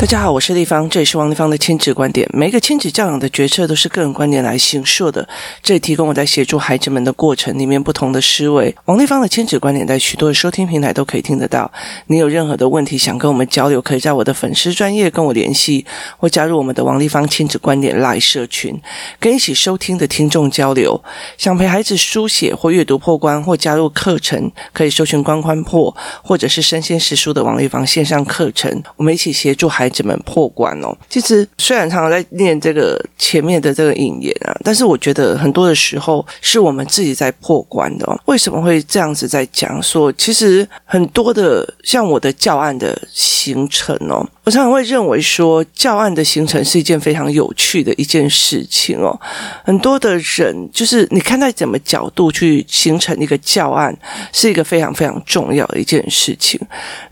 [0.00, 2.26] 大家好，我是丽芳，这里是王立芳的亲子观点。
[2.32, 5.28] 每一个亲子教养的决策都是个人观点来形塑的，
[5.62, 8.74] 这里提供我在协助孩子们的过程里面不同的思维。
[8.86, 11.70] 王立芳的亲子观点在许多的收听平台都可以听得到。
[12.06, 15.84] 你有任何的问题想跟我们交流，可以在我的粉丝专业跟我联系，
[16.16, 18.80] 或加入我们的王立芳亲子观点 Live 社群，
[19.18, 20.98] 跟一起收听的听众交流。
[21.36, 25.94] 想陪孩子书写或阅读破关，或加入课程，可以搜寻关关破，
[26.24, 30.00] 或者是身先士书的王立芳线上课程，我们一起协助孩子。
[30.10, 38.18] 们破关哦，其实虽然常常在念这个前面的这个引言啊，但是我觉得很多的时候是我们自己在破关的哦。
[38.24, 40.10] 为什么会这样子在讲说？
[40.14, 49.14] 其实很多的像我的教案的形成哦，我常常会认为说教案的形成是一件非常有趣的一件事情哦。
[49.64, 53.94] 很多的人就是你看在怎么角度去形成一个教案，
[54.32, 56.58] 是一个非常非常重要的一件事情。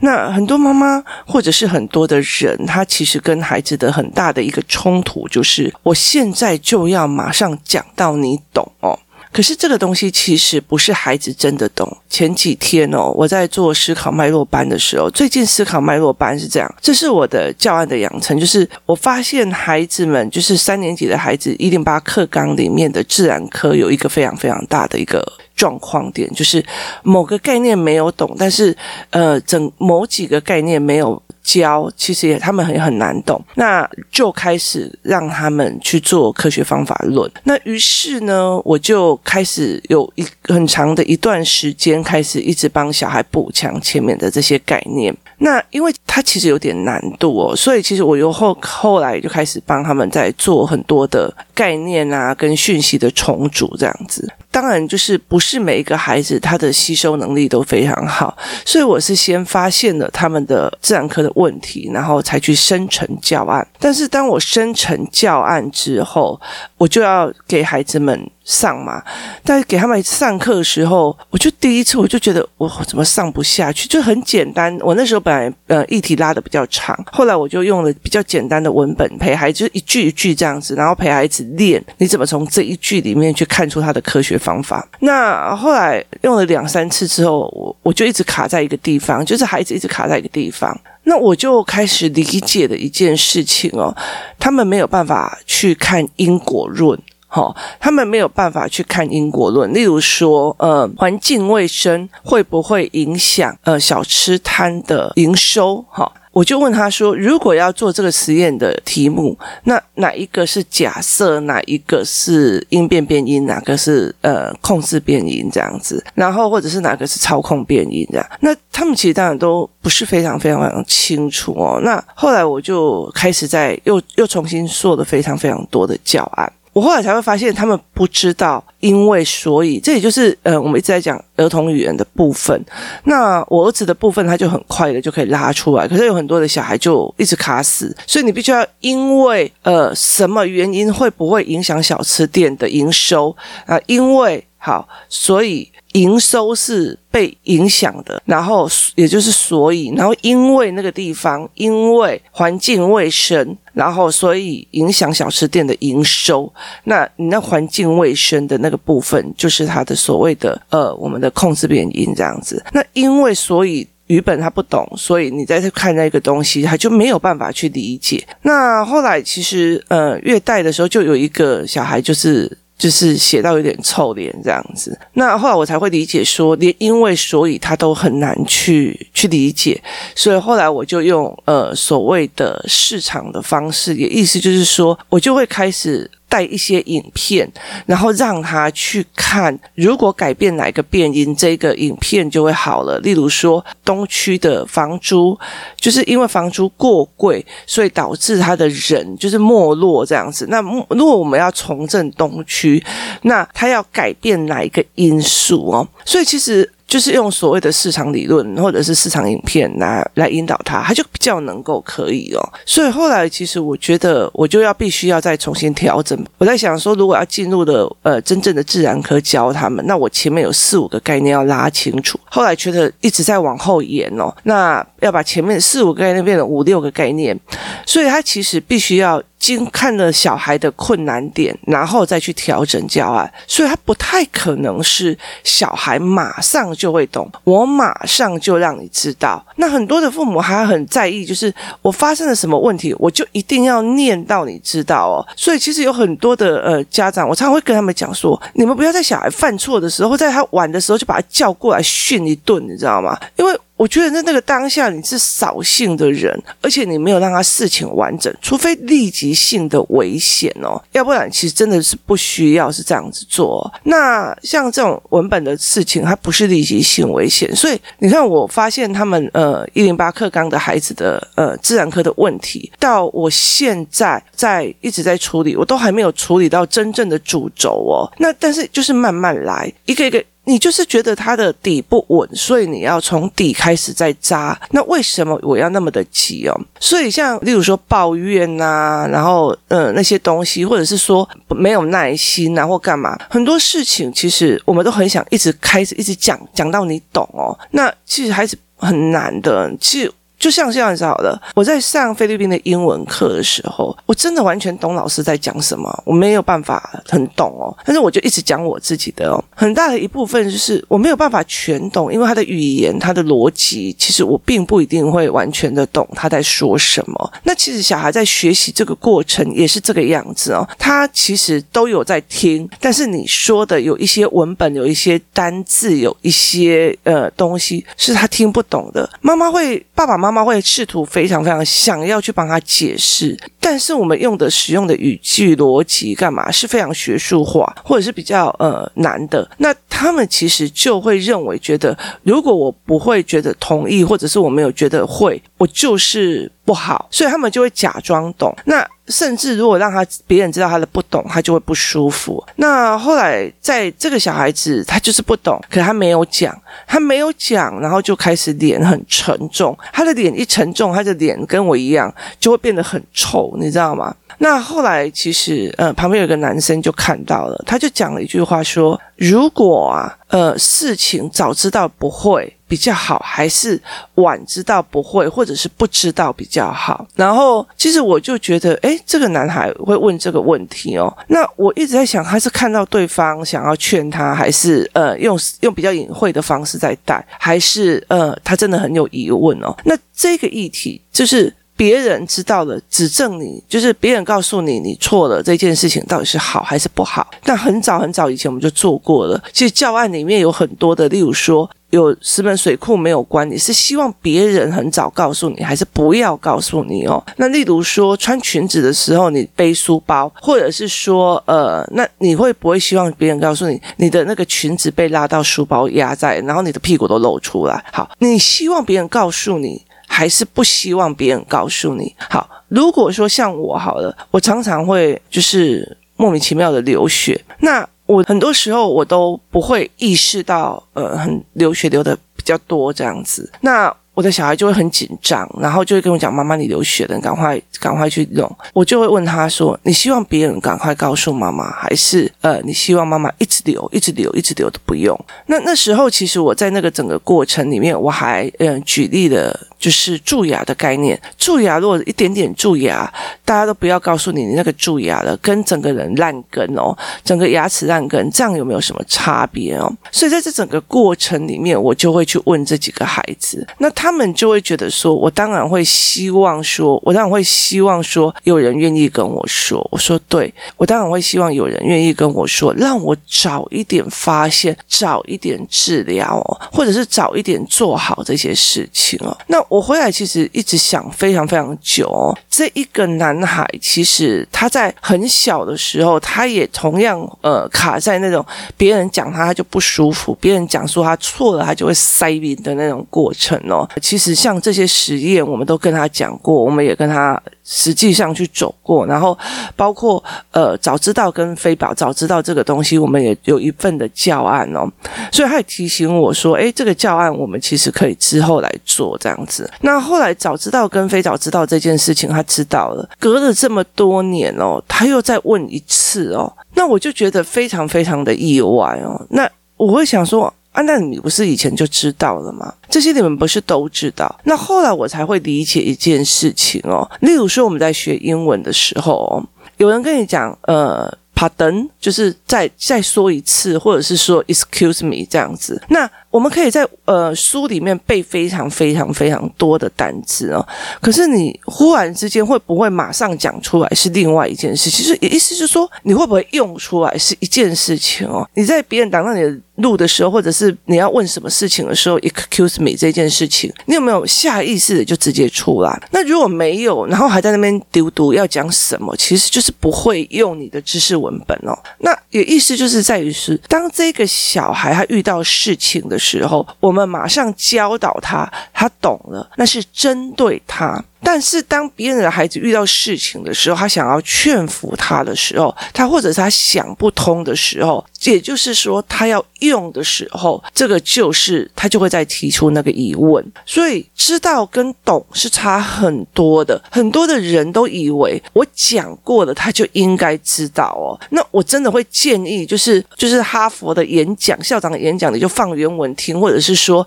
[0.01, 8.99] 那很多妈妈或者是很多的人，他其实跟孩子的很大的一个冲突，就是我现在就要马上讲到你懂哦。
[9.31, 11.87] 可是这个东西其实不是孩子真的懂。
[12.09, 25.23] 前几天哦，我在做思考脉络班的时候，最近思考脉络班是这样，这是我的教案的养成，就是我发现孩子们，就是三年级的孩子，一零八课纲里面的自然科有一个非常非常大的一个
[25.55, 26.65] 状况点，就是
[27.03, 28.75] 某个概念没有懂，但是
[29.11, 31.23] 呃，整某几个概念没有。
[31.49, 37.31] 教其实也他们很很难懂，那就开始让他们去做科学方法论。
[37.45, 45.15] 那于是呢，我就开始有一很长的一段时间，开始一直帮小孩补强前面的这些概念。
[45.39, 54.31] 那因为它其实有点难度哦，所以其实我又后后来就开始帮他们在做很多的概念啊，跟讯息的重组这样子。
[54.51, 63.67] 当然，就是不是每一个孩子他的吸收能力都非常好，所以我是先发现了他们的自然科的问题，然后才去生成教案。
[63.79, 66.41] 但是当我生成教案之后，
[66.77, 69.03] 我就要给孩子们上嘛。
[69.45, 74.77] 但是给他们上课的时候，我就第一次我就觉得我怎么上不下去，就很简单。
[74.81, 84.89] 我那时候本来呃议题拉的比较长，后来我就用了比较简单的文本陪孩子，一句一句这样子，然后陪孩子练你怎么从这一句里面去看出他的科学方法。
[85.01, 90.75] 那后来用了两三次之后，我我就一直卡在一个地方，就是孩子一直卡在一个地方。
[91.05, 93.95] 那我就开始理解的一件事情哦，
[94.39, 99.73] 他们没有办法去看因果论，哈，他们没有办法去看因果论。
[99.73, 106.11] 例如说，呃，环境卫生会不会影响呃小吃摊的营收，哈？
[106.31, 116.05] 我就问他说：“如果要做这个实验的题目，那哪一个是假设，哪一个是因变变因，哪个是呃控制变因这样子？
[116.15, 118.27] 然后或者是哪个是操控变因这样？
[118.41, 121.81] 那他们其实当然都不是非常非常非常清楚哦。
[121.83, 132.65] 那后来我就开始在又又重新做了非常非常多的教案。”我后来才会发现，他们不知道因为所以，这也就是呃，我们一直在讲儿童语言的部分。
[133.03, 143.37] 那我儿子的部分，他就很快的就可以拉出来，可是有很多的小孩就一直卡死，所以你必须要因为呃什么原因会不会影响小吃店的营收
[143.67, 143.77] 啊？
[143.87, 145.71] 因为好，所以。
[145.95, 156.53] 营收是被影响的，然后也就是所以，然后因为那个地方因为环境卫生，然后所以影响小吃店的营收。
[156.85, 162.63] 那你那环境卫生的那个部分，就是它的所谓的呃，我们的控制变因这样子。
[162.73, 168.23] 那因为所以语本他不懂，所以你在这看那个东西，他就没有办法去理解。
[168.43, 172.59] 那后来其实呃，月代的时候就有一个小孩就是。
[172.79, 179.83] 就是写到有点臭脸这样子，那后来我才会理解说，连因为所以他都很难去去理解，
[180.15, 186.09] 所以后来我就用呃所谓的市场的方式，也意思就是说我就会开始。
[186.29, 187.51] 带一些影片，
[187.87, 192.99] 然后让他去看，如果改变哪个变因，这个影片就会好了。
[193.01, 195.39] 例如说，东区的房租
[195.77, 200.47] 就是因为房租过贵，所以导致他的人就是没落这样子。
[200.49, 200.61] 那
[200.91, 202.83] 如果我们要重振东区，
[203.23, 205.89] 那他要改变哪一个因素哦？
[206.05, 206.71] 所以其实。
[206.89, 212.41] 就是用所谓的市场理论或者是市场影片来来引导他，他就比较能够可以哦。
[212.65, 216.19] 所以后来其实我觉得我就要必须要再重新调整。
[216.39, 222.19] 我在想说，如果要进入的呃真正的自然科教他们，那我前面有四五个概念要拉清楚。
[222.25, 227.39] 后来觉得一直在往后延哦，那要把前面四五个概念变成五六个概念，
[227.85, 239.45] 所以他其实必须要经看了小孩的困难点，然后再去调整教案，所以他不太可能是小孩马上就会懂，我马上就让你知道。
[239.57, 241.53] 那很多的父母还很在意，就是
[241.83, 245.25] 我发生了什么问题，我就一定要念到你知道哦。
[245.37, 253.19] 所以其实有很多的呃家长，我常常会跟他们讲说，你们不要在小孩犯错的时候，在他玩的时候就把他叫过来训一顿，你知道吗？
[253.37, 263.73] 因为我觉得在那个当下你是扫兴的人，而且你没有让他事情完整，除非立即性的危险哦，要不然其实真的是不需要是这样子做。
[263.85, 278.11] 那像这种文本的事情，它不是立即性危险，所以你看，我发现他们呃一零八课纲的孩子的呃自然科的问题，到我现在在一直在处理，我都还没有处理到真正的主轴哦。
[278.19, 280.23] 那但是就是慢慢来，一个一个。
[280.49, 284.59] 你就是觉得它的底不稳，所以你要从底开始再扎。
[284.71, 286.59] 那为什么我要那么的急哦？
[286.81, 297.53] 所以像例如说抱怨呐、然后呃那些东西，或者是说没有耐心啊，或干嘛，很多事情其实我们都很想一直开始一直讲讲到你懂哦。
[297.73, 300.11] 那其实还是很难的，其实。
[300.39, 307.77] 就像这样子好了，我在上菲律宾的英文课的时候，我真的完全懂老师在讲什么，我没有办法很懂哦。
[307.85, 317.33] 但是我就一直讲我自己的哦，很大的一部分就是我没有办法全懂，因为他的语言、他的逻辑，其实我并不一定会完全的懂他在说什么。
[317.43, 329.09] 那其实小孩在学习这个过程也是这个样子哦，他其实都有在听，但是你说的有一些文本、有一些单字、有一些呃东西是他听不懂的。
[329.21, 330.39] 妈妈会，爸爸妈妈。
[330.39, 339.49] 妈会试图非常非常想要去帮他解释，但是我们用的使用的语句逻辑干嘛是非常学术化，或者是比较呃难的。
[339.59, 348.55] 那他们其实就会认为，觉得如果我不会觉得同意，或者是我没有觉得会，我就是不好，所以他们就会假装懂。
[348.65, 352.43] 那甚至如果让他别人知道他的不懂，他就会不舒服。
[352.57, 356.57] 那后来在这个小孩子，他就是不懂，可他没有讲，
[356.87, 359.77] 他没有讲，然后就开始脸很沉重。
[359.93, 364.15] 他的脸一沉重，他的脸跟我一样，就会变得很臭，你知道吗？
[364.39, 373.81] 那后来其实，呃，旁边有一个男生就看到了，他就讲了一句话说：“如果啊，呃，事情早知道不会比较好，还是
[374.15, 381.13] 晚知道不会，或者是不知道比较好。”然后其实我就觉得，诶，这个男孩会问这个问题哦。
[381.27, 389.77] 那我一直在想，他是看到对方想要劝他，还是呃，用用比较隐晦的方式在带，还是呃，他真的很有疑问哦。
[389.85, 391.53] 那这个议题就是。
[391.79, 397.31] 别人知道了，指正你，就是别人告诉你你错了，这件事情到底是好还是不好？
[397.45, 399.41] 但很早很早以前我们就做过了。
[399.53, 407.25] 其实教案里面有很多的，例如说有石门水库没有关，你是希望别人很早告诉你，还是不要告诉你哦？
[407.37, 417.85] 那例如说穿裙子的时候你背书包，或者是说呃，那你会不会希望别人告诉你，你的那个裙子被拉到书包压在，然后你的屁股都露出来？
[417.93, 419.81] 好，你希望别人告诉你。
[420.19, 422.13] 还是不希望别人告诉你。
[422.29, 433.49] 好，如果说像我好了，我常常会就是莫名其妙的流血，那我很多时候我都不会意识到，呃，很流血流的比较多这样子。
[433.61, 445.17] 那我的小孩就会很紧张，然后就会跟我讲：“妈妈，你流血了，赶快赶快去弄。”我就会问他说：“你希望别人赶快告诉妈妈，还是呃，你希望妈妈一直流，一直流，一直流都不用？”
[445.47, 449.69] 那那时候其实我在那个整个过程里面，我还嗯、举例了。
[449.79, 453.09] 就是蛀牙的概念，蛀牙如果一点点蛀牙，
[453.45, 459.89] 大家都不要告诉你你那个蛀牙了，跟整个人烂根哦，整个牙齿烂根，这样有没有什么差别哦？
[460.11, 479.59] 所以在这整个过程里面，我就会去问这几个孩子，那他他们就会觉得说，我当然会希望说，我当然会希望说，有人愿意跟我说，我说对，我当然会希望有人愿意跟我说，让我早一点发现，早一点治疗，或者是早一点做好这些事情哦，那。
[479.69, 488.43] 我回来其实一直想非常非常久哦，这一个男孩其实他在很小的时候，他也同样呃卡在那种
[488.79, 493.87] 别人讲他他就不舒服，别人讲说他错了他就会塞鼻的那种过程哦。
[493.99, 497.41] 其实像这些实验，我们都跟他讲过，我们也跟他。
[497.71, 499.37] 实际上去走过，然后
[499.77, 504.91] 包括呃早知道跟非宝早知道这个东西，我们也有一份的教案哦，
[505.31, 509.71] 所以他也提醒我说，诶，这个教案我们其实可以之后来做这样子。
[509.83, 519.21] 那后来早知道跟非早知道这件事情，他知道了，隔了这么多年哦，他又再问一次哦，那我就觉得非常非常的意外哦。
[519.29, 520.51] 那我会想说。
[520.79, 522.73] 啊，那你不是以前就知道了吗？
[522.89, 524.33] 这些你们不是都知道？
[524.45, 527.05] 那后来我才会理解一件事情哦。
[527.21, 529.43] 例如说我们在学英文的时候，
[529.79, 535.83] 有人跟你讲，呃，Pardon，就是再再说一次，或者是说 Excuse me 这样子。
[535.89, 540.67] 那我们可以在呃书里面背非常非常非常多的单词哦，
[541.01, 544.91] 可是你忽然之间会不会马上讲出来是另外一件事。
[544.91, 548.49] 其实意思就是说，你会不会用出来是一件事情哦。
[548.55, 556.03] 你在别人挡到你的路的时候，或者是你要问什么事情的时候，excuse me 这件事情，你有没有下意识的就直接出来？
[556.11, 561.79] 那如果没有，然后还在那边丢读要讲什么，其实就是不会用你的知识文本哦。
[562.01, 571.03] 那也意思就是在于是，当这个小孩他遇到事情的时候，我们马上教导他，他懂了，那是针对他。
[571.31, 583.45] 但是当别人的孩子遇到事情的时候，他想要劝服他的时候，他或者是他想不通的时候，也就是说他要用的时候，这个就是他就会再提出那个疑问。
[583.67, 586.83] 所以知道跟懂是差很多的。
[586.91, 591.13] 很多的人都以为我讲过了，他就应该知道哦。
[591.29, 597.07] 那我真的会建议，就是就是哈佛的演讲，校长的演讲，你就放原文听，或者是说。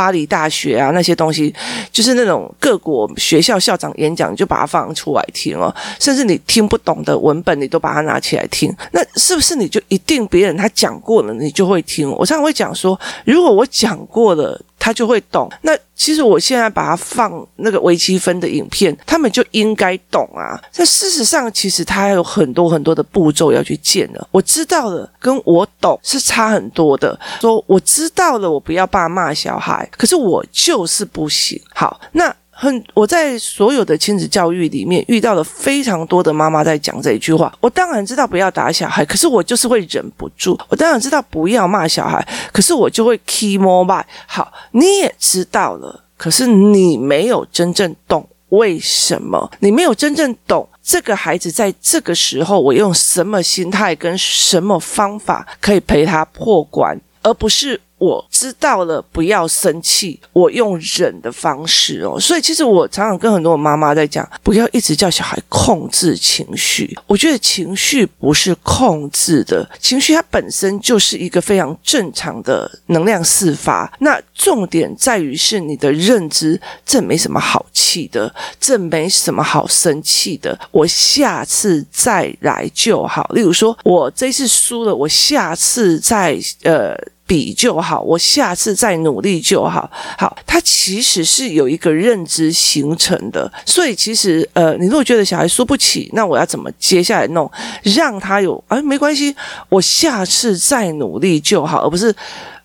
[0.00, 1.54] 巴黎大学啊，那些东西
[1.92, 5.70] 就是那种各国学校校长演讲，就把它放出来听哦。
[5.98, 8.74] 甚至你听不懂的文本，你都把它拿起来听。
[8.92, 12.10] 那是不是你就一定别人他讲过了，你就会听？
[12.12, 14.58] 我常常会讲说，如果我讲过了。
[14.80, 15.48] 他就会懂。
[15.62, 20.60] 那其实我现在把它放那个微积分的影片，他们就应该懂啊。
[20.74, 24.26] 但事实上，其实他有很多很多的步骤要去建的。
[24.32, 27.16] 我知道了，跟我懂是差很多的。
[27.40, 31.60] 说我知道了，我不要爸骂小孩，可是我就是不行。
[31.72, 32.34] 好，那。
[32.62, 37.50] 很，我在所有的亲子教育里面遇到了非常多的妈妈在讲这一句话。
[37.58, 40.60] 我当然知道不要打小孩，可是我就是会忍不住。
[40.68, 44.04] 我当然知道不要骂小孩，可是我就会 keep mobile。
[44.26, 49.50] 好，你也知道了，可是你没有真正懂为什么？
[49.60, 57.80] 你没有真正懂这个孩子在这个时候，我用什么心态跟什么方法可以陪他破关，而不是。
[58.00, 60.18] 我知道了，不要生气。
[60.32, 66.96] 我用忍的方式哦，所以其实我常常跟很多妈妈在讲，不要一直叫小孩控制情绪。
[67.06, 73.92] 我觉得情绪不是控制的，情绪它本身就是一个非常正常的能量释发。
[73.98, 80.58] 那重点在于是你的认知，这没什么好气的，这没什么好生气的。
[80.70, 83.24] 我下次再来就好。
[83.34, 86.96] 例如说，我这次输了，我下次再呃。
[87.30, 89.88] 比就好，我下次再努力就好。
[90.18, 97.48] 好，他其实是有一个认知形成的，所以其实呃，你如果觉得小孩输不起，那我要怎么接下来弄，
[97.84, 99.32] 让他有啊，没关系，
[99.68, 102.12] 我下次再努力就好，而不是。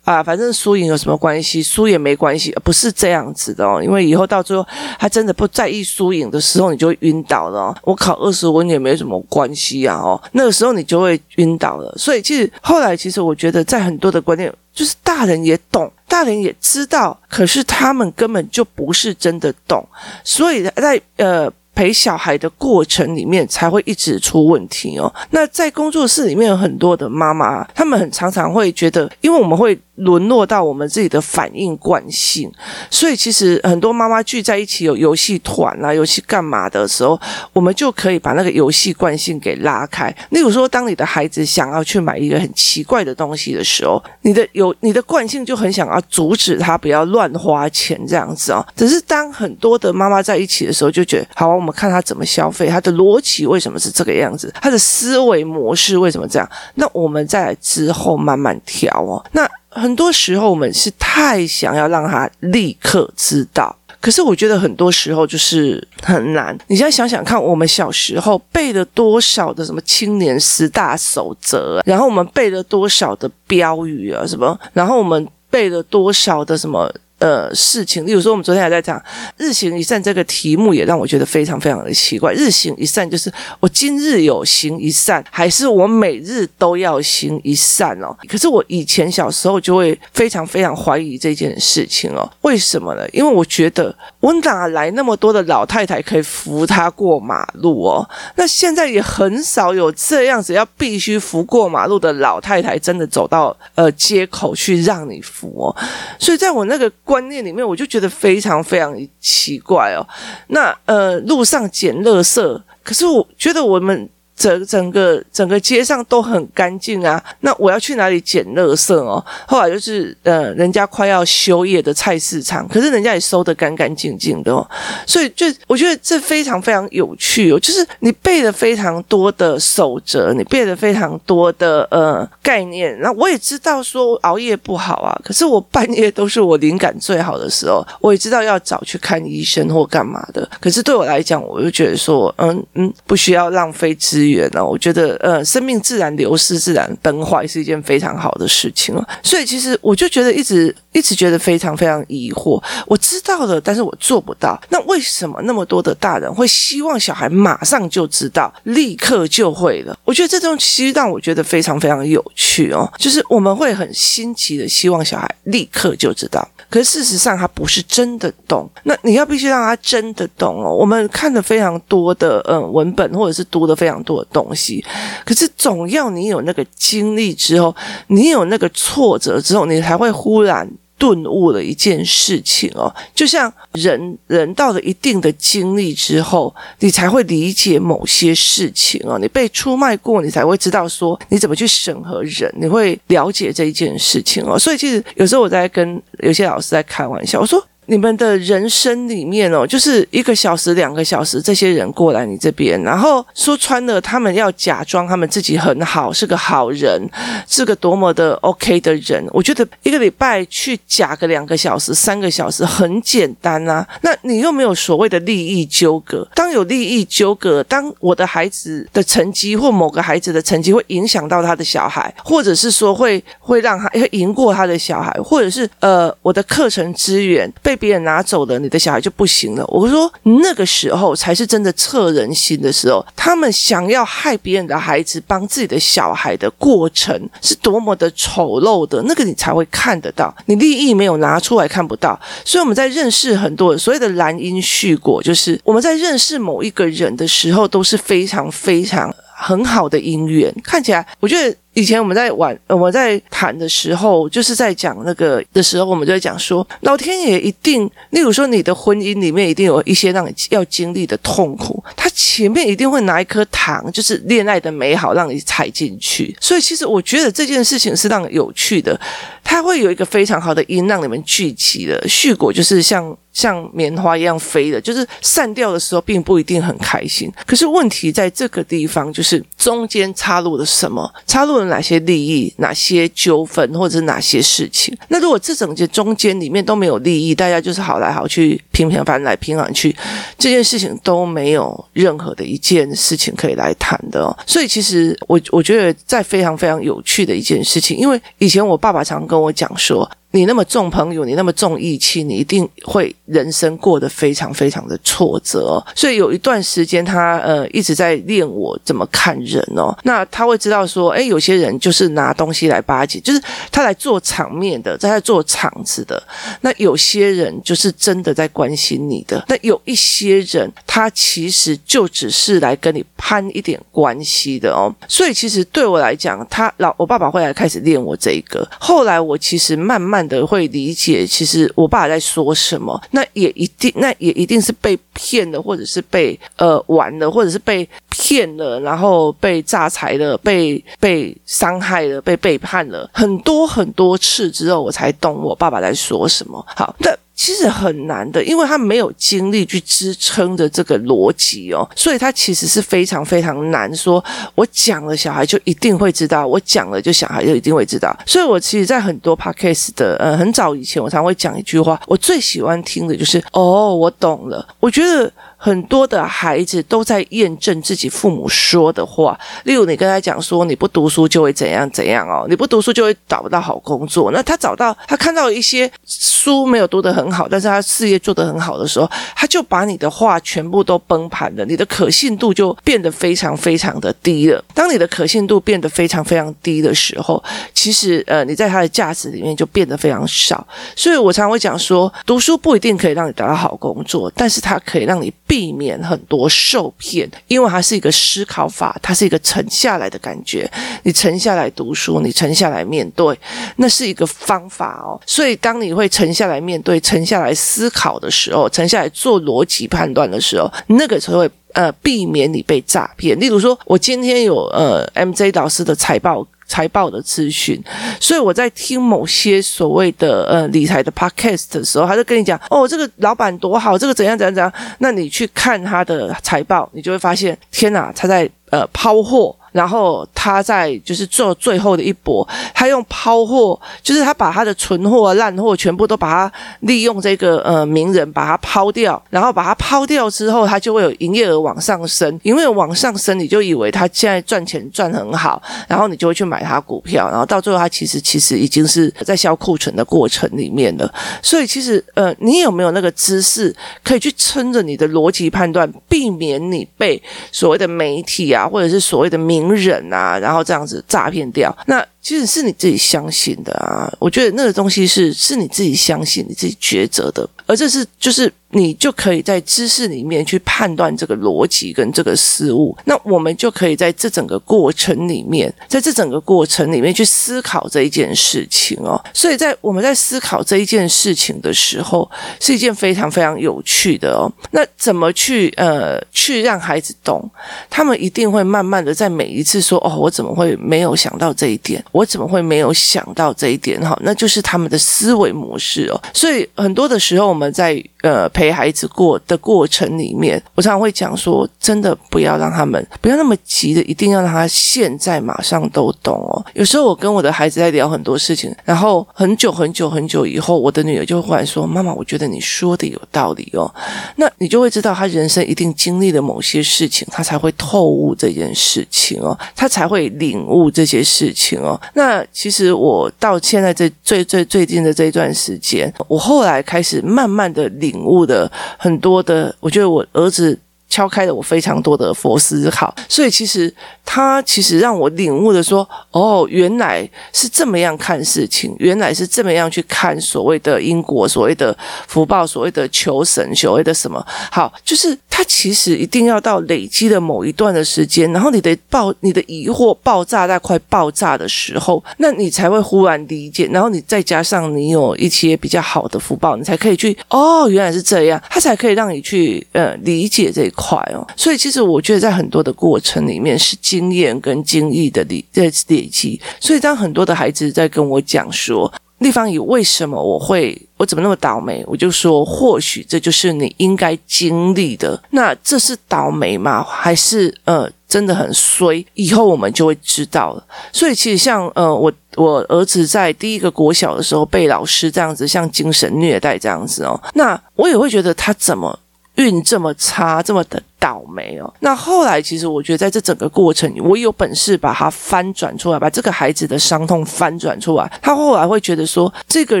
[0.04, 1.62] 啊，反正输赢有什么关系？
[1.62, 3.82] 输也没关系，不是这样子的哦。
[3.82, 4.66] 因为以后到最后，
[4.98, 7.74] 他真的不在意输赢的时候，你就会晕倒了。
[7.82, 11.92] 我考二十分也没什么关系啊哦，那个时候你就会晕倒了。
[11.96, 19.86] 所以其实后来，其实我觉得在很多的观念，就是大人也懂，大人也知道，可是他们根本就不是真的懂，
[20.22, 21.50] 所以在呃。
[21.76, 25.12] 陪小孩的过程里面才会一直出问题哦。
[25.30, 32.52] 那在工作室里面有很多的妈妈，他们很常常会觉得，因为我们会沦落到我们自己的反应惯性，
[32.90, 37.18] 所以其实很多妈妈聚在一起有游戏团啊、游戏干嘛的时候，
[37.52, 40.14] 我们就可以把那个游戏惯性给拉开。
[40.30, 48.66] 例如说，当你的孩子想要去买一个很奇怪的东西的时候，你的有你的惯性就很想要阻止他不要乱花钱这样子哦。
[48.76, 51.54] 只是当很多的妈妈在一起的时候，就觉得好。
[51.54, 56.50] 我们看他怎么消费，他的逻辑为什么是这个样子，他的思维模式为什么这样？
[56.74, 59.24] 那我们再来之后慢慢调哦。
[59.30, 66.56] 那很多时候我们是太想要让他立刻知道，可是我觉得很多时候就是很难。
[66.68, 76.92] 你现在想想看，我们小时候背了多少的什么青年十大守则，然后我们背了多少的标语啊什么，然后我们背了多少的什么。
[77.24, 79.02] 呃，事情，例如说，我们昨天还在讲
[79.38, 82.30] “日行一善”这个题目，也让我觉得非常非常的奇怪。
[82.36, 88.14] “日行一善”就是我今日有行一善，还是我每日都要行一善哦？
[88.28, 92.30] 可是我以前小时候就会非常非常怀疑这件事情哦。
[92.42, 93.08] 为什么呢？
[93.10, 98.08] 因为我觉得我哪来那么多的老太太可以扶他过马路哦？
[98.36, 105.76] 那现在也很少有这样子要必须扶过马路的老太太，真的走到呃街口去让你扶哦。
[106.18, 106.90] 所以在我那个。
[107.04, 110.00] 观念里面，我就觉得非常非常奇怪哦。
[110.48, 119.24] 那呃，路上捡垃圾，可是我觉得我们整整个整个街上都很干净啊，那我要去哪里捡垃圾哦？
[119.46, 124.68] 后来就是呃，人家快要休业的菜市场，可是人家也收得干干净净的哦，
[125.06, 144.23] 所以就我觉得这非常非常有趣哦，就是你背了非常多的守则，你背了非常多的呃概念，那我也知道说熬夜不好啊，可是我半夜都是我灵感最好的时候，我也知道要早去看医生或干嘛的，可是对我来讲，我就觉得说，嗯嗯，不需要浪费资。
[144.30, 144.64] 源呢？
[144.64, 149.06] 我觉得，呃，生命自然流失、自然崩坏是一件非常好的事情了。
[149.22, 152.62] 所以，其实我就觉得一直一直觉得非常非常疑惑。
[152.86, 154.60] 我知道了，但是我做不到。
[154.68, 159.96] 那为什么那么多的大人会希望小孩马上就知道，立刻就会了？
[160.04, 162.90] 我觉得这种其实让我觉得非常非常有趣哦。
[162.98, 168.68] 就是我们会很新奇的希望小孩立刻就知道，可是事实上他不是真的懂。
[168.84, 170.74] 那你要必须让他真的懂哦。
[170.74, 174.13] 我们看了非常多的嗯文本，或者是读的非常多。
[174.30, 174.84] 东西，
[175.24, 177.74] 可是总要你有那个经历之后，
[178.08, 182.94] 你有那个挫折之后，你才会忽然顿悟了一件事情哦。
[183.14, 189.18] 就像人人到了一定的经历之后，你才会理解某些事情哦。
[189.18, 194.58] 你被出卖过，你才会知道说你怎么去审核人，你会了解这一件事情哦。
[194.58, 197.64] 所以其实有时候我在跟有些老师在开玩笑，我说。
[197.86, 207.06] 你们的人生里面哦，就是一个小时、两个小时，这些人过来你这边，然后说穿了，他们要假装他们自己很好，是个好人，
[207.46, 209.22] 是个多么的 OK 的人。
[209.30, 213.86] 我觉得一个礼拜去假个两个小时、三个小时很简单啊。
[214.00, 216.26] 那你又没有所谓的利益纠葛。
[216.34, 227.73] 当有利益纠葛，当我的孩子的成绩或某个孩子的成绩会影响到他的小孩，或者是说会会让他会赢过他的小孩，或者是呃我的课程资源被。
[227.74, 229.64] 被别人拿走了，你的小孩就不行了。
[229.66, 233.04] 我说那个时候才是真的测人心的时候。
[233.16, 240.34] 他们想要害别人的孩子，帮自己的小孩的过程是多么的丑陋的，那个你才会看得到。
[240.46, 242.18] 你利益没有拿出来，看不到。
[242.44, 250.54] 所以我们在认识很多所谓的兰因续果，就是我们在认识某一个人的时候，都是非常非常很好的因缘。
[250.62, 251.56] 看起来，我觉得。
[251.74, 266.36] 以前我们在玩，我们在谈的时候，就是在讲那个的时候，我们就在讲说，老天爷一定，例如说你的婚姻里面一定有一些让你要经历的痛苦，他前面一定会拿一颗糖，就是恋爱的美好让你踩进去。
[266.40, 268.98] 所以其实我觉得这件事情是让有趣的，
[269.42, 277.28] 它会有一个非常好的因让你们聚集的序果，就是像像棉花一样飞的，就是散掉的时候并不一定很开心。
[277.44, 281.12] 可是问题在这个地方，就是中间插入了什么？
[281.26, 281.63] 插入了。
[281.68, 284.96] 哪些利益、哪些纠纷，或者是哪些事情？
[285.08, 289.94] 那如果这整节中间里面都没有利益，大家就是好来好去，平平凡来平凡去，
[290.38, 294.36] 这件事情都没有任何的一件事情可以来谈的。
[294.46, 300.10] 所以其实我我觉得在非常非常有趣的一件事情，因为以前我爸爸常跟我讲说。
[300.34, 305.80] 你那么重朋友，你那么重义气，你一定会人生过得非常非常的挫折。
[305.94, 309.96] 所以有一段时间，他呃一直在练我怎么看人哦。
[310.02, 316.20] 那他会知道说，诶，有些人就是拿东西来巴结，就是他来做场面的，在他做场子的。
[316.62, 319.44] 那有些人就是真的在关心你的。
[319.46, 324.92] 那有一些人，他其实就只是来跟你攀一点关系的哦。
[325.06, 328.68] 所以其实对我来讲，他老我爸爸会来开始练我这一个。
[328.80, 330.23] 后来我其实慢慢。
[330.28, 346.64] 的会理解，其实我爸在说什么，那也一定，那也一定是被骗了，或者是被呃玩了，或者是被骗了，然后被榨财了，被被伤害了，被背叛了很多很多次之后，我才懂我爸爸在说什么。
[346.74, 347.10] 好，那。
[347.34, 354.24] 其实很难的，因为他没有精力去支撑的这个逻辑哦，所以他其实是非常非常难说。
[354.54, 358.16] 我讲了，小孩就一定会知道；我讲了，就小孩就一定会知道。
[358.24, 364.66] 所以我其实，在很多 podcast 的呃很早以前，我常会讲一句话，我最喜欢听的就是“哦，我懂了”。
[364.80, 365.32] 我觉得。
[365.64, 374.30] 很多的孩子都在验证自己父母说的话，例如你跟他讲说，你不读书就会怎样怎样哦，你不读书就会找不到好工作。
[374.30, 384.62] 那他找到，他看到一些书没有读得很好，但是他事业做得很好的时候，他就把你的话全部都崩盘了，你的可信度就变得非常非常的低了。
[384.74, 390.66] 当你的可信度变得非常非常低的时候，其实呃，你在他的价值里面就变得非常少。
[390.94, 395.32] 所以我常会讲说，读书不一定可以让你得到好工作，但是它可以让你。
[395.54, 400.68] 避免很多受骗，因为它是一个思考法，它是一个沉下来的感觉。
[401.04, 403.38] 你沉下来读书，你沉下来面对，
[403.76, 405.20] 那是一个方法哦。
[405.24, 411.50] 所以，当你会沉下来面对、沉下来思考的时候，沉下来做逻辑判断的时候，那个时候会。
[411.74, 413.36] 呃避免你被诈骗。
[413.40, 416.46] 例如说，我今天有呃 MJ 老师的财报。
[416.66, 417.82] 财报的资讯，
[418.20, 424.72] 所以我在听某些所谓的呃理财的 podcast 的时候，他就跟你讲哦，这个老板多好，这个怎样怎样怎样。
[424.98, 429.54] 那你去看他的财报，你就会发现，天哪，他在呃抛货。
[429.74, 451.12] 然后他在就是做最后的一搏，他用抛货，就是他把他的存货、烂货全部都把它利用这个呃名人把它抛掉，然后把它抛掉之后，他就会有营业额往上升，因为往上升，你就以为他现在赚钱赚很好，然后你就会去买他股票，然后到最后他其实其实已经是在销库存的过程里面了。
[451.42, 464.12] 所以其实呃，你有没有那个知识可以去撑着你的逻辑判断，避免你被所谓的媒体啊，或者是所谓的名人啊，然后这样子诈骗掉，那其实是你自己相信的啊。
[464.18, 468.52] 我觉得那个东西是是你自己相信、你自己抉择的，而这是就是。
[468.76, 479.14] 你就可以在知识里面去判断这个逻辑跟这个事物，那我们就可以在这整个过程里面，在这整个过程里面去思考这一件事情哦。
[479.32, 484.50] 所以在我们在思考这一件事情的时候，是一件非常非常有趣的哦。
[484.72, 487.48] 那怎么去呃去让孩子懂？
[487.88, 492.04] 他们一定会慢慢的在每一次说哦，我怎么会没有想到这一点？
[492.14, 494.00] 我怎么会没有想到这一点？
[494.00, 496.22] 哈，那就是他们的思维模式哦。
[496.32, 506.64] 所以很多的时候我们在呃陪孩子过的过程里面，我常常会讲说，真的不要让他们不要那么急的，一定要让他现在马上都懂哦。
[506.72, 513.92] 有时候我跟我的孩子在聊很多事情，然后很久很久很久以后，我的女儿就会忽然说：“妈妈，我觉得你说的有道理哦。”
[514.36, 522.00] 那你就会知道，他人生一定经历了某些事情，他才会透悟这件事情哦，他才会领悟这些事情哦。
[522.14, 528.70] 那其实我到现在这最最最近的这一段时间，我后来开始慢慢的领领悟的。
[528.96, 530.78] 很多的，我觉得我儿子。
[531.06, 533.92] 敲开了我非常多的佛思考，所以其实
[534.24, 541.96] 他其实让我领悟的说，哦，原来是这么样看事情，原来是这么样去看所谓的因果，所谓的
[542.26, 544.44] 福报，所谓的求神，所谓的什么？
[544.72, 561.16] 好，就是它其实一定要到累积的某一段的时间，然后你的爆，你的疑惑爆炸在快爆炸的时候，那你才会忽然理解，然后你再加上你有一些比较好的福报，你才可以去，哦，原来是这样，它才可以让你去呃理解这一块。
[561.32, 566.60] 哦，所以其实我觉得在很多的过程里面是经验跟经历的累在累积。
[566.80, 569.12] 所以当很多的孩子在跟我讲说，
[569.44, 572.02] 立方体为什么我会我怎么那么倒霉？
[572.06, 575.40] 我就说，或许这就是你应该经历的。
[575.50, 577.04] 那这是倒霉吗？
[577.04, 579.24] 还是呃真的很衰？
[579.34, 580.84] 以后我们就会知道了。
[581.12, 589.18] 所以其实像呃我我儿子在第一个国小的时候被老师这样子像精神虐待这样子哦，那我也会觉得他怎么。
[589.56, 591.92] 运这么差，这么的倒霉哦。
[592.00, 598.30] 那后来，其实我觉得在这整个过程，我有本事把它翻转出来，把这个孩子的伤痛翻转出来。
[598.42, 600.00] 他后来会觉得说，这个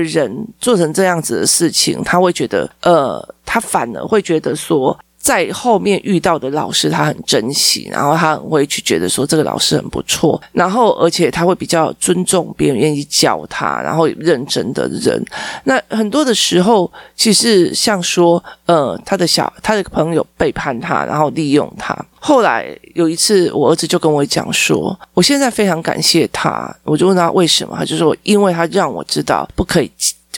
[0.00, 4.98] 人做成这样子的事情，他会觉得，呃，他反而会觉得说。
[5.24, 15.24] 在后面遇到的老师，他很珍惜，然后他很会去觉得说这个老师很不错，然后而且他会比较尊重别人，愿意教他，然后认真的人。
[15.64, 21.96] 那很多的时候，其实像说，呃，他的小他的朋友背叛他，然后利用他。
[22.20, 26.70] 后来有一次，我儿子就跟我讲说，我现在非常感谢他。
[26.82, 29.90] 我就问他为什么，他就说因为他让我知道不可以。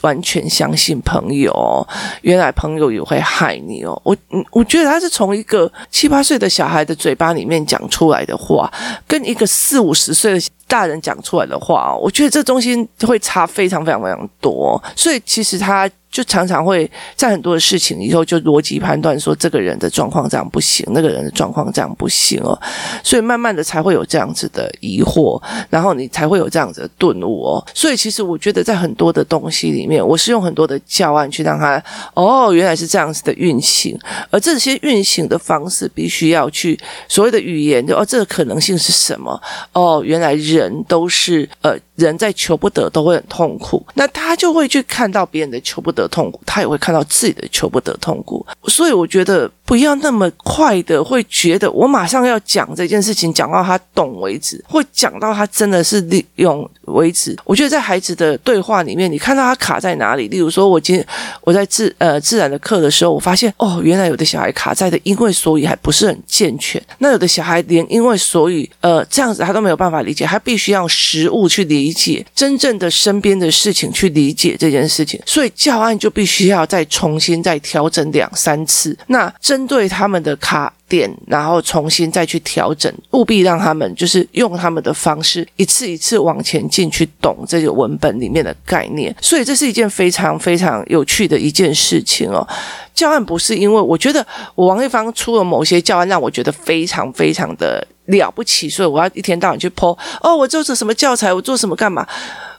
[0.03, 1.87] 完全相信朋友，
[2.23, 4.01] 原来朋友也会害你哦。
[4.05, 8.73] 我嗯，我觉得他是从一个七八岁的小孩的嘴巴里面讲出来的话，
[9.07, 14.83] 跟一个四五十岁的大人讲出来的话，我觉得这中间会差非常非常非常多。
[14.95, 15.89] 所以其实他。
[16.17, 22.59] 就常常会在很多的事情以后就逻辑判断说，这个人的状况这样不行，那个人的状况这样不行哦，
[23.05, 27.63] 所以慢慢的才会有这样子的疑惑，然后你才会有这样子的顿悟哦。
[27.75, 31.83] 所以其实我觉得在很多的东西里面，我是用很多的教案去让他
[32.15, 33.95] 哦，原来是这样子的运行，
[34.31, 39.39] 而这些运行的方式必须要去所谓的语言，就哦，这个可能性是什么？
[39.75, 41.77] 哦，原来人都是呃。
[41.97, 48.45] 人在求不得都会很痛苦，那他就会去看到别人的求不得痛苦，他也会看到自己的求不得痛苦。
[48.69, 57.37] 所以我觉得不要那么快的会觉得我马上要讲这件事情，讲到他懂为止，会讲到他真的是利用为止。
[57.45, 60.29] 我觉得在孩子的对话里面，你看到他卡在哪里？
[60.29, 61.07] 例如说，我今天
[61.43, 71.67] 我在自呃自然的课的时候，我发现哦，原来有的小孩卡在的因为所以还不是很健全，那有的小孩连因为所以呃这样子他都没有办法理解，他必须要实物去。
[71.67, 78.97] 理解真正的身边的事情，去理解这件事情，所以教案就必须要再重新再调整两三次。
[79.07, 89.15] 那针对他们的卡点，然后重新再去调整，务必让他们就是用他们的方式，一次一次往前进去懂这个文本里面的概念。
[89.21, 92.47] 所以这是一件非常非常有趣的一件事情哦。
[92.95, 102.07] 教案不是因为我觉得我王丽芳出了某些教案让我觉得非常非常的了不起，所以我要一天到晚去 po 哦，我做着什么教材，我做什么干嘛。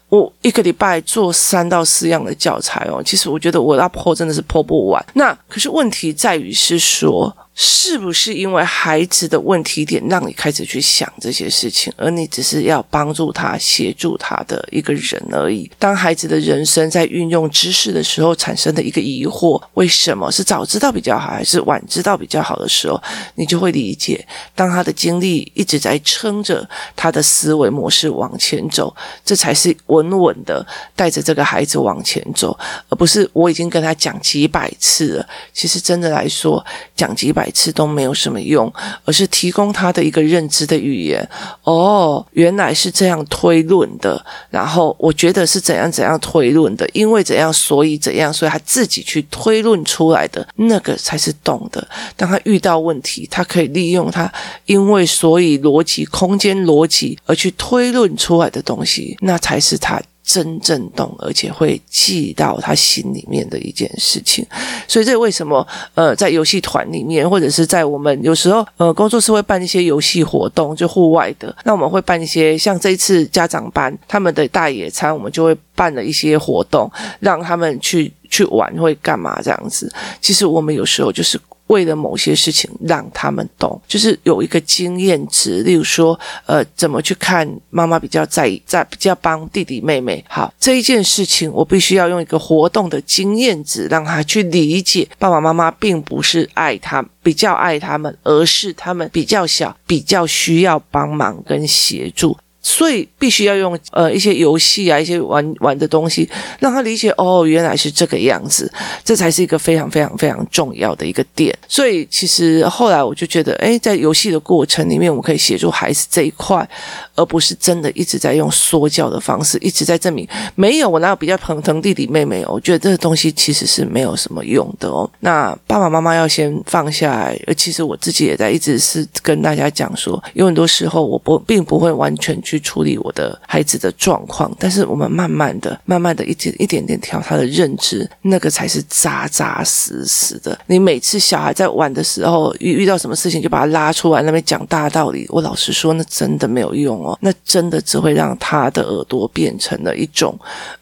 [0.10, 5.06] 我一个礼拜做三到四样的教材哦，其实我觉得我要剖真的是剖不完。
[5.14, 7.36] 那可是问题在于是说。
[7.60, 15.68] 是不是因为孩子的问题点让你开始去想这些事情，而你只是要帮助他、协助他的一个人而已？
[15.80, 23.02] 当孩子的人生在运用知识的时候产生的一个疑惑，为什么是早知道比较好，还是晚知道比较好的时候，
[23.34, 24.24] 你就会理解。
[24.54, 30.64] 当他的精力一直在撑着他的思维模式往前走，这才是稳稳的
[30.96, 32.56] 带着这个孩子往前走，
[32.90, 35.28] 而不是我已经跟他讲几百次了。
[35.52, 36.64] 其实真的来说，
[36.96, 37.47] 讲几百。
[37.48, 38.70] 每次都没有什么用，
[39.06, 41.26] 而是提供他的一个认知的语言。
[41.64, 44.22] 哦，原来是这样推论的。
[44.50, 51.88] 然后我觉得是怎样怎样推论的，因为怎样，所以怎样，所以他自己去推论出来的那个才是懂的。
[52.18, 54.30] 当他遇到问题，他可以利用他
[54.66, 60.02] 因为所以逻辑、空间逻辑而去推论出来的东西，那才是他。
[60.28, 64.46] 真正懂，而且会记到他心里面的一件事情，
[64.86, 79.90] 所以这为什么呃，在游戏团里面，或者是在我们有时候呃工作室会办一些游戏活动，就户外的，那我们会办一些像这一次家长班他们的大野餐，我们就会办了一些活动，让他们去去玩，会干嘛这样子？
[80.20, 81.40] 其实我们有时候就是。
[81.68, 90.24] 为了某些事情让他们懂，就是有一个经验值，例如说，呃，怎么去看妈妈比较在意，在比较帮弟弟妹妹。
[90.28, 102.38] 好，这一件事情，我必须要用一个活动的经验值，让他去理解，爸爸妈妈并不是爱他，比较爱他们，而是他们比较小，比较需要帮忙跟协助。
[102.68, 108.70] 所以必须要用呃一些游戏啊，一些玩玩的东西，让他理解哦，原来是这个样子，
[109.06, 111.58] 这才是一个非常非常非常重要的一个点。
[111.66, 116.68] 所以其实后来我就觉得，哎，在游戏的过程里面，我们可以协助孩子这一块，
[117.16, 122.52] 而不是真的一直在用说教的方式，一直在证明没有我哪有比较疼疼弟弟妹妹哦。
[122.56, 125.10] 我觉得这个东西其实是没有什么用的哦。
[125.22, 140.58] 那爸爸妈妈要先放下来，而其实我自己也在一直是跟大家讲说，有很多时候我不并不会完全去处理我的孩子的状况，但是我们慢慢的、慢慢的一点一点点调他的认知，那个才是扎扎实实的。
[140.68, 150.38] 你每次小孩在玩的时候遇遇到什么事情，就把他拉出来那边讲大道理，我老实说，那真的没有用哦，那真的只会让他的耳朵变成了一种。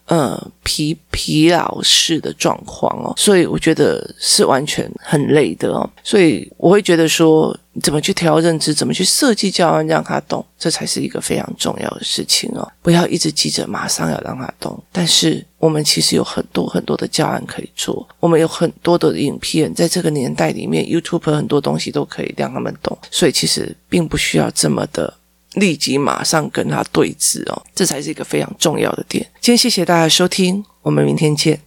[0.06, 12.72] 呃，疲疲劳式的状况哦，所以我觉得是完全很累的哦，所以我会觉得说，怎么去调认知，怎么去设计教案让他懂，这才是一个非常重要的事情哦。
[12.84, 25.12] 不要一直急着马上要让他懂，但是我们其实有很多很多的教案可以做，我们有很多的影片，在这个年代里面，YouTube 很多东西都可以让他们懂，所以其实并不需要这么的。
[25.56, 29.26] 立即马上跟他对峙哦，这才是一个非常重要的点。
[29.42, 31.60] 今天谢谢大家收听，我们明天见。